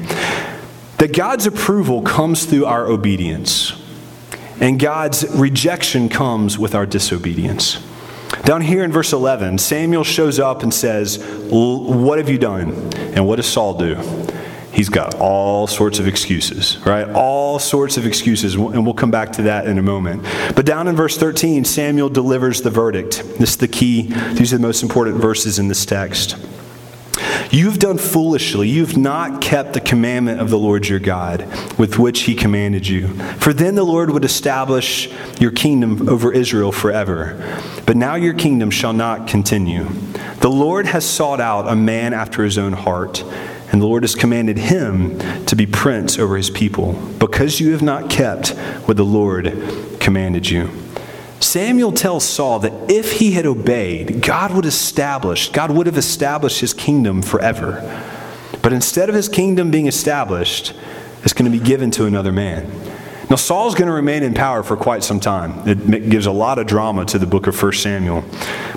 [0.99, 3.81] that God's approval comes through our obedience,
[4.61, 7.83] and God's rejection comes with our disobedience.
[8.45, 11.19] Down here in verse 11, Samuel shows up and says,
[11.51, 12.73] What have you done?
[13.15, 13.97] And what does Saul do?
[14.73, 17.09] He's got all sorts of excuses, right?
[17.11, 20.23] All sorts of excuses, and we'll come back to that in a moment.
[20.55, 23.23] But down in verse 13, Samuel delivers the verdict.
[23.39, 24.03] This is the key,
[24.35, 26.37] these are the most important verses in this text.
[27.51, 28.69] You've done foolishly.
[28.69, 31.41] You've not kept the commandment of the Lord your God,
[31.79, 33.09] with which he commanded you.
[33.39, 37.61] For then the Lord would establish your kingdom over Israel forever.
[37.87, 39.89] But now your kingdom shall not continue.
[40.39, 43.25] The Lord has sought out a man after his own heart,
[43.73, 47.83] and the Lord has commanded him to be prince over his people, because you have
[47.83, 48.49] not kept
[48.87, 49.53] what the Lord
[50.01, 50.71] commanded you.
[51.41, 56.61] Samuel tells Saul that if he had obeyed, God would establish, God would have established
[56.61, 57.81] his kingdom forever.
[58.63, 60.75] But instead of his kingdom being established,
[61.23, 62.71] it's going to be given to another man.
[63.31, 65.63] Now, Saul's going to remain in power for quite some time.
[65.65, 68.25] It gives a lot of drama to the book of 1 Samuel.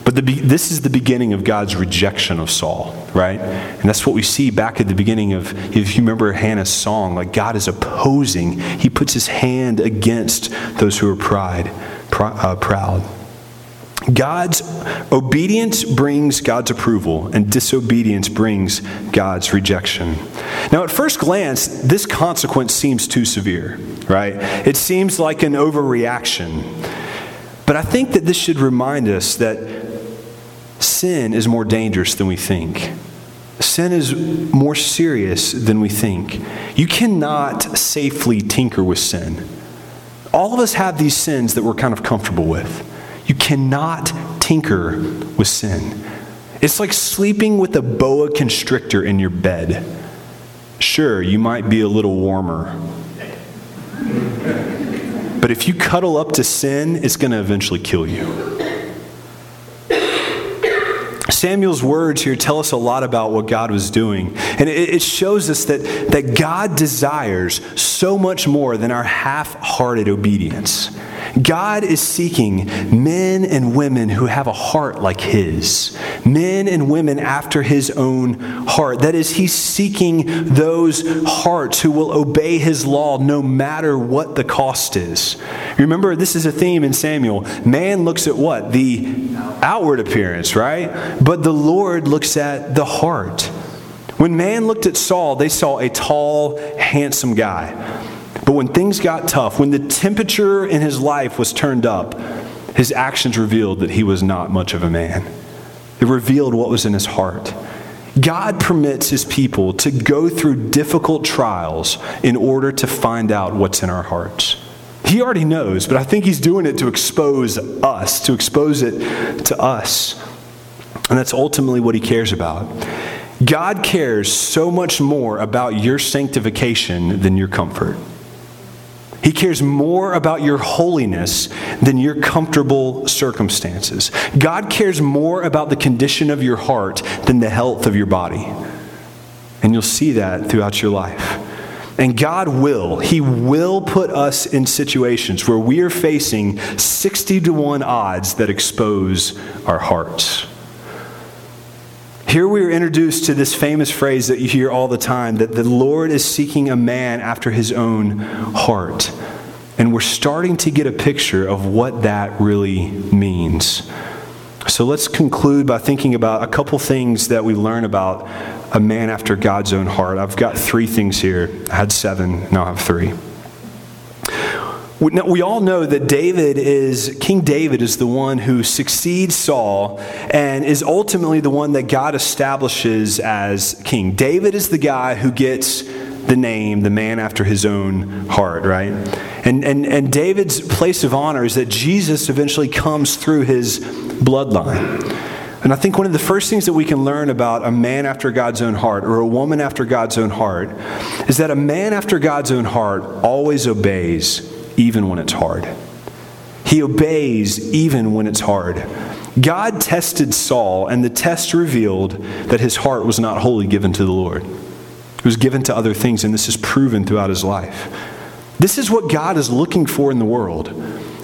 [0.06, 3.40] But the, this is the beginning of God's rejection of Saul, right?
[3.40, 7.16] And that's what we see back at the beginning of, if you remember Hannah's song,
[7.16, 11.72] like God is opposing, he puts his hand against those who are pride
[12.12, 13.02] pr- uh, proud.
[14.12, 14.62] God's
[15.12, 18.80] obedience brings God's approval, and disobedience brings
[19.12, 20.16] God's rejection.
[20.72, 23.78] Now, at first glance, this consequence seems too severe,
[24.10, 24.36] right?
[24.68, 26.64] It seems like an overreaction.
[27.66, 29.58] But I think that this should remind us that
[30.80, 32.92] sin is more dangerous than we think.
[33.60, 34.14] Sin is
[34.54, 36.42] more serious than we think.
[36.78, 39.48] You cannot safely tinker with sin
[40.34, 42.90] all of us have these sins that we're kind of comfortable with.
[43.34, 44.92] You cannot tinker
[45.38, 46.06] with sin.
[46.62, 49.84] It's like sleeping with a boa constrictor in your bed.
[50.78, 52.80] Sure, you might be a little warmer.
[55.42, 58.24] But if you cuddle up to sin, it's going to eventually kill you.
[61.34, 64.36] Samuel's words here tell us a lot about what God was doing.
[64.38, 70.08] And it, shows us that, that God desires so much more than our half hearted
[70.08, 70.90] obedience.
[71.42, 72.66] God is seeking
[73.04, 78.40] men and women who have a heart like His, men and women after His own
[78.40, 79.00] heart.
[79.00, 84.44] That is, He's seeking those hearts who will obey His law no matter what the
[84.44, 85.42] cost is.
[85.78, 87.42] Remember, this is a theme in Samuel.
[87.66, 88.72] Man looks at what?
[88.72, 90.92] The outward appearance, right?
[91.24, 93.44] But the Lord looks at the heart.
[94.18, 97.74] When man looked at Saul, they saw a tall, handsome guy.
[98.46, 102.20] But when things got tough, when the temperature in his life was turned up,
[102.76, 105.26] his actions revealed that he was not much of a man.
[106.02, 107.54] It revealed what was in his heart.
[108.20, 113.82] God permits his people to go through difficult trials in order to find out what's
[113.82, 114.58] in our hearts.
[115.06, 119.46] He already knows, but I think he's doing it to expose us, to expose it
[119.46, 120.22] to us.
[121.10, 122.68] And that's ultimately what he cares about.
[123.44, 127.98] God cares so much more about your sanctification than your comfort.
[129.24, 131.48] He cares more about your holiness
[131.82, 134.12] than your comfortable circumstances.
[134.38, 138.46] God cares more about the condition of your heart than the health of your body.
[139.62, 141.40] And you'll see that throughout your life.
[141.98, 147.54] And God will, He will put us in situations where we are facing 60 to
[147.54, 150.48] 1 odds that expose our hearts.
[152.28, 155.52] Here we are introduced to this famous phrase that you hear all the time that
[155.52, 159.12] the Lord is seeking a man after his own heart.
[159.78, 163.90] And we're starting to get a picture of what that really means.
[164.68, 168.28] So let's conclude by thinking about a couple things that we learn about
[168.76, 170.18] a man after God's own heart.
[170.18, 171.52] I've got three things here.
[171.72, 173.14] I had seven, now I have three.
[175.04, 180.64] We all know that David is, King David is the one who succeeds Saul and
[180.64, 184.14] is ultimately the one that God establishes as king.
[184.14, 188.94] David is the guy who gets the name, the man after his own heart, right?
[189.46, 195.04] And, and, and David's place of honor is that Jesus eventually comes through his bloodline.
[195.66, 198.06] And I think one of the first things that we can learn about a man
[198.06, 200.70] after God's own heart or a woman after God's own heart
[201.28, 205.68] is that a man after God's own heart always obeys even when it's hard.
[206.66, 208.86] He obeys even when it's hard.
[209.40, 212.12] God tested Saul, and the test revealed
[212.50, 214.44] that his heart was not wholly given to the Lord.
[214.44, 217.92] It was given to other things, and this is proven throughout his life.
[218.60, 220.72] This is what God is looking for in the world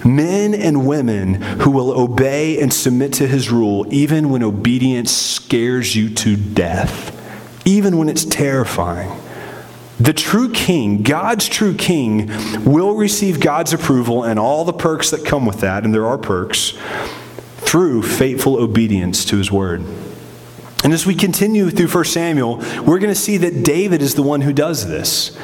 [0.05, 5.95] men and women who will obey and submit to his rule, even when obedience scares
[5.95, 7.15] you to death,
[7.65, 9.11] even when it's terrifying.
[9.99, 12.29] The true king, God's true king,
[12.63, 16.17] will receive God's approval and all the perks that come with that, and there are
[16.17, 16.77] perks,
[17.57, 19.83] through faithful obedience to his word.
[20.83, 24.23] And as we continue through 1 Samuel, we're going to see that David is the
[24.23, 25.37] one who does this.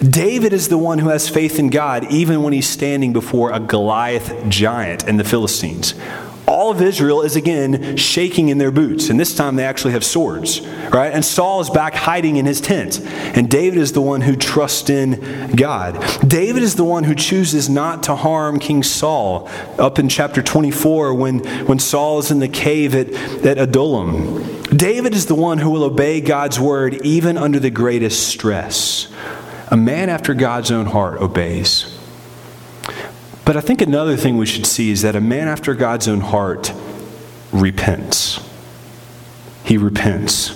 [0.00, 3.60] David is the one who has faith in God even when he's standing before a
[3.60, 5.94] Goliath giant and the Philistines
[6.50, 9.08] all of Israel is again shaking in their boots.
[9.08, 11.12] And this time they actually have swords, right?
[11.12, 13.00] And Saul is back hiding in his tent.
[13.00, 16.04] And David is the one who trusts in God.
[16.26, 19.48] David is the one who chooses not to harm King Saul.
[19.78, 23.12] Up in chapter 24, when, when Saul is in the cave at,
[23.46, 28.28] at Adullam, David is the one who will obey God's word even under the greatest
[28.28, 29.08] stress.
[29.68, 31.99] A man after God's own heart obeys.
[33.50, 36.20] But I think another thing we should see is that a man after God's own
[36.20, 36.72] heart
[37.50, 38.38] repents.
[39.64, 40.54] He repents.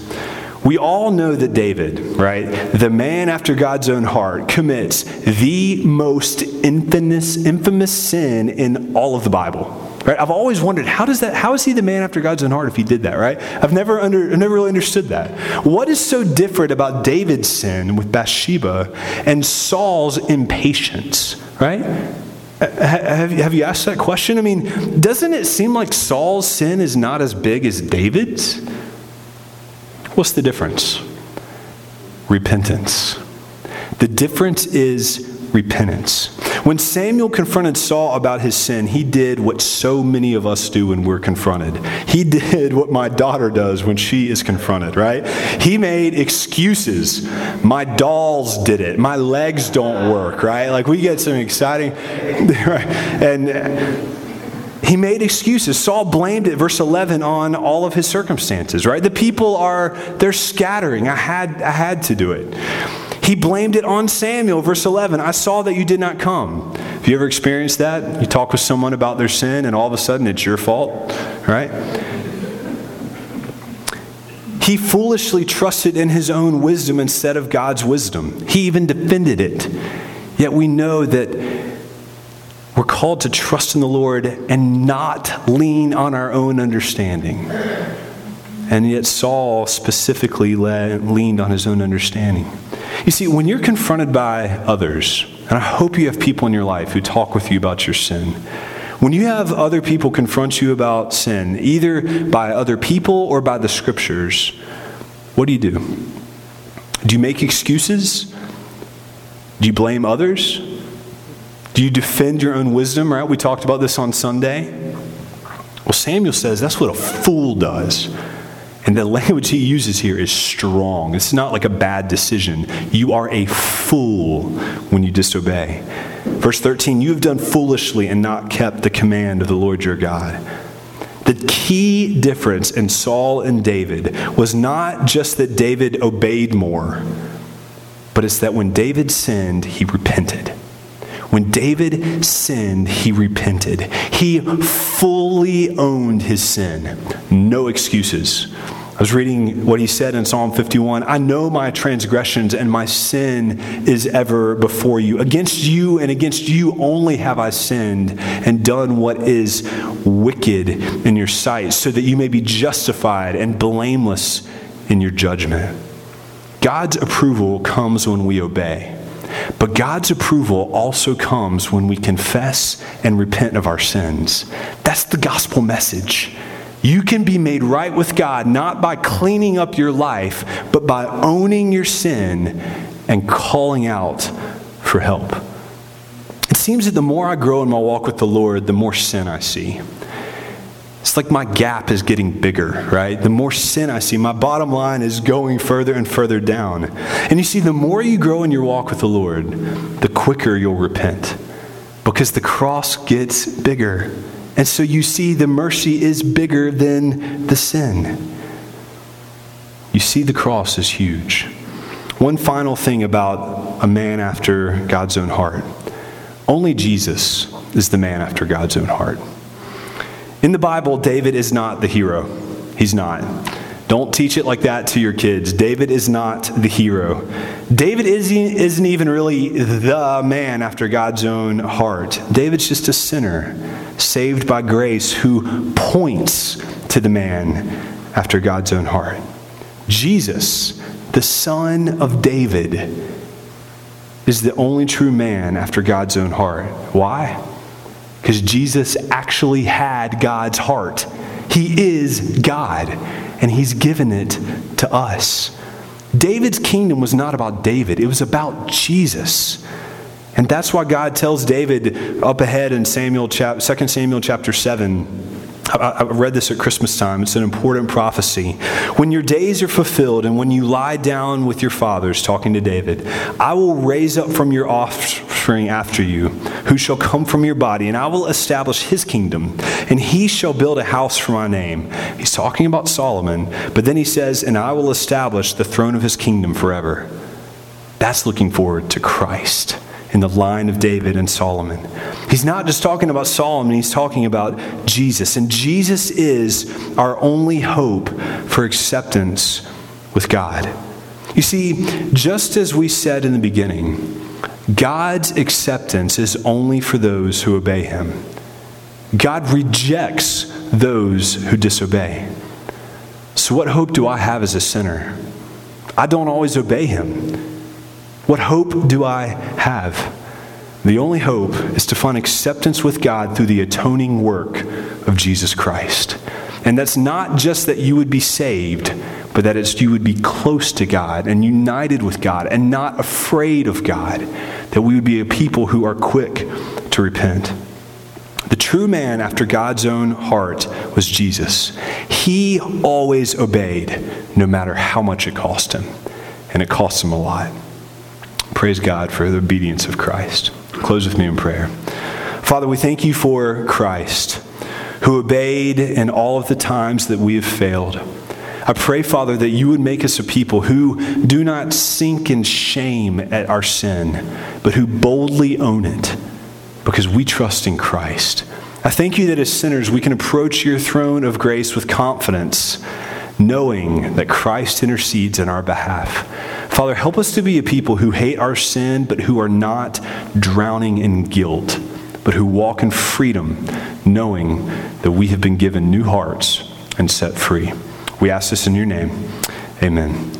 [0.64, 6.42] We all know that David, right, the man after God's own heart, commits the most
[6.42, 9.70] infamous, infamous sin in all of the Bible.
[10.04, 10.16] Right?
[10.16, 12.68] I've always wondered how does that how is he the man after God's own heart
[12.68, 13.42] if he did that, right?
[13.60, 15.66] I've never under I've never really understood that.
[15.66, 18.92] What is so different about David's sin with Bathsheba
[19.26, 22.22] and Saul's impatience, right?
[22.70, 24.38] Have you, have you asked that question?
[24.38, 28.60] I mean, doesn't it seem like Saul's sin is not as big as David's?
[30.14, 31.00] What's the difference?
[32.28, 33.18] Repentance.
[33.98, 36.26] The difference is repentance.
[36.64, 40.88] When Samuel confronted Saul about his sin, he did what so many of us do
[40.88, 41.76] when we're confronted.
[42.08, 45.26] He did what my daughter does when she is confronted, right?
[45.62, 47.24] He made excuses.
[47.62, 48.98] My dolls did it.
[48.98, 50.70] My legs don't work, right?
[50.70, 51.92] Like we get some exciting,
[52.66, 52.86] right?
[53.22, 54.14] And uh,
[54.84, 55.82] he made excuses.
[55.82, 59.02] Saul blamed it, verse 11, on all of his circumstances, right?
[59.02, 61.08] The people are, they're scattering.
[61.08, 62.54] I had, I had to do it.
[63.24, 65.18] He blamed it on Samuel, verse 11.
[65.18, 66.74] I saw that you did not come.
[66.74, 68.20] Have you ever experienced that?
[68.20, 71.10] You talk with someone about their sin, and all of a sudden it's your fault,
[71.48, 71.70] right?
[74.62, 78.46] He foolishly trusted in his own wisdom instead of God's wisdom.
[78.46, 79.70] He even defended it.
[80.38, 81.30] Yet we know that
[82.76, 87.50] we're called to trust in the Lord and not lean on our own understanding.
[88.70, 92.50] And yet, Saul specifically leaned on his own understanding.
[93.04, 96.64] You see, when you're confronted by others, and I hope you have people in your
[96.64, 98.32] life who talk with you about your sin,
[99.00, 103.58] when you have other people confront you about sin, either by other people or by
[103.58, 104.50] the scriptures,
[105.34, 105.72] what do you do?
[107.04, 108.34] Do you make excuses?
[109.60, 110.58] Do you blame others?
[111.74, 113.24] Do you defend your own wisdom, right?
[113.24, 114.94] We talked about this on Sunday.
[115.84, 118.08] Well, Samuel says that's what a fool does.
[118.86, 121.14] And the language he uses here is strong.
[121.14, 122.66] It's not like a bad decision.
[122.90, 124.50] You are a fool
[124.90, 125.82] when you disobey.
[126.24, 129.96] Verse 13, you have done foolishly and not kept the command of the Lord your
[129.96, 130.44] God.
[131.24, 137.02] The key difference in Saul and David was not just that David obeyed more,
[138.12, 140.50] but it's that when David sinned, he repented.
[141.30, 143.80] When David sinned, he repented.
[144.12, 146.96] He fully owned his sin.
[147.30, 148.54] No excuses.
[148.94, 152.84] I was reading what he said in Psalm 51 I know my transgressions and my
[152.84, 155.18] sin is ever before you.
[155.18, 159.68] Against you and against you only have I sinned and done what is
[160.04, 164.48] wicked in your sight, so that you may be justified and blameless
[164.88, 165.76] in your judgment.
[166.60, 168.96] God's approval comes when we obey.
[169.58, 174.48] But God's approval also comes when we confess and repent of our sins.
[174.84, 176.36] That's the gospel message.
[176.84, 181.06] You can be made right with God not by cleaning up your life, but by
[181.06, 182.60] owning your sin
[183.08, 184.30] and calling out
[184.82, 185.34] for help.
[186.50, 188.92] It seems that the more I grow in my walk with the Lord, the more
[188.92, 189.80] sin I see.
[191.00, 193.18] It's like my gap is getting bigger, right?
[193.18, 196.84] The more sin I see, my bottom line is going further and further down.
[196.84, 199.50] And you see, the more you grow in your walk with the Lord,
[200.02, 201.38] the quicker you'll repent
[202.04, 204.14] because the cross gets bigger.
[204.56, 208.36] And so you see, the mercy is bigger than the sin.
[209.92, 211.46] You see, the cross is huge.
[212.18, 215.64] One final thing about a man after God's own heart
[216.46, 219.18] only Jesus is the man after God's own heart.
[220.42, 222.24] In the Bible, David is not the hero.
[222.76, 223.22] He's not.
[223.86, 225.52] Don't teach it like that to your kids.
[225.52, 227.20] David is not the hero.
[227.72, 232.20] David isn't even really the man after God's own heart.
[232.32, 233.54] David's just a sinner
[233.98, 236.56] saved by grace who points
[236.88, 237.68] to the man
[238.16, 239.18] after God's own heart.
[239.86, 240.80] Jesus,
[241.12, 242.74] the son of David,
[244.26, 246.64] is the only true man after God's own heart.
[246.94, 247.46] Why?
[248.22, 251.06] Because Jesus actually had God's heart.
[251.50, 252.88] He is God,
[253.40, 254.38] and He's given it
[254.78, 255.56] to us.
[256.16, 259.64] David's kingdom was not about David, it was about Jesus.
[260.36, 266.02] And that's why God tells David up ahead in Samuel, 2 Samuel chapter 7 I
[266.04, 267.22] read this at Christmas time.
[267.22, 268.52] It's an important prophecy.
[268.96, 272.60] When your days are fulfilled and when you lie down with your fathers, talking to
[272.60, 273.06] David,
[273.40, 277.88] I will raise up from your offspring after you, who shall come from your body,
[277.88, 279.56] and I will establish his kingdom,
[279.88, 281.90] and he shall build a house for my name.
[282.18, 286.02] He's talking about Solomon, but then he says, and I will establish the throne of
[286.02, 287.08] his kingdom forever.
[287.98, 289.78] That's looking forward to Christ
[290.14, 291.86] in the line of David and Solomon.
[292.30, 295.36] He's not just talking about Solomon, he's talking about Jesus.
[295.36, 298.08] And Jesus is our only hope
[298.46, 299.68] for acceptance
[300.14, 300.72] with God.
[301.34, 304.20] You see, just as we said in the beginning,
[304.72, 308.24] God's acceptance is only for those who obey him.
[309.16, 312.32] God rejects those who disobey.
[313.34, 315.18] So, what hope do I have as a sinner?
[315.98, 317.53] I don't always obey him.
[318.26, 320.12] What hope do I have?
[320.84, 324.62] The only hope is to find acceptance with God through the atoning work
[325.06, 326.18] of Jesus Christ.
[326.64, 328.94] And that's not just that you would be saved,
[329.34, 332.98] but that it's you would be close to God and united with God and not
[332.98, 334.20] afraid of God.
[334.70, 336.46] That we would be a people who are quick
[336.90, 337.52] to repent.
[338.48, 341.76] The true man after God's own heart was Jesus.
[342.08, 344.02] He always obeyed,
[344.36, 345.84] no matter how much it cost him.
[346.52, 347.50] And it cost him a lot.
[348.52, 350.52] Praise God for the obedience of Christ.
[350.72, 351.68] Close with me in prayer.
[352.42, 354.42] Father, we thank you for Christ,
[355.02, 357.96] who obeyed in all of the times that we have failed.
[358.66, 362.42] I pray, Father, that you would make us a people who do not sink in
[362.42, 366.16] shame at our sin, but who boldly own it
[366.84, 368.44] because we trust in Christ.
[368.84, 372.82] I thank you that as sinners we can approach your throne of grace with confidence,
[373.38, 376.26] knowing that Christ intercedes in our behalf.
[376.72, 380.00] Father, help us to be a people who hate our sin, but who are not
[380.38, 381.78] drowning in guilt,
[382.24, 383.64] but who walk in freedom,
[384.04, 384.66] knowing
[385.02, 387.72] that we have been given new hearts and set free.
[388.20, 389.10] We ask this in your name.
[389.82, 390.32] Amen.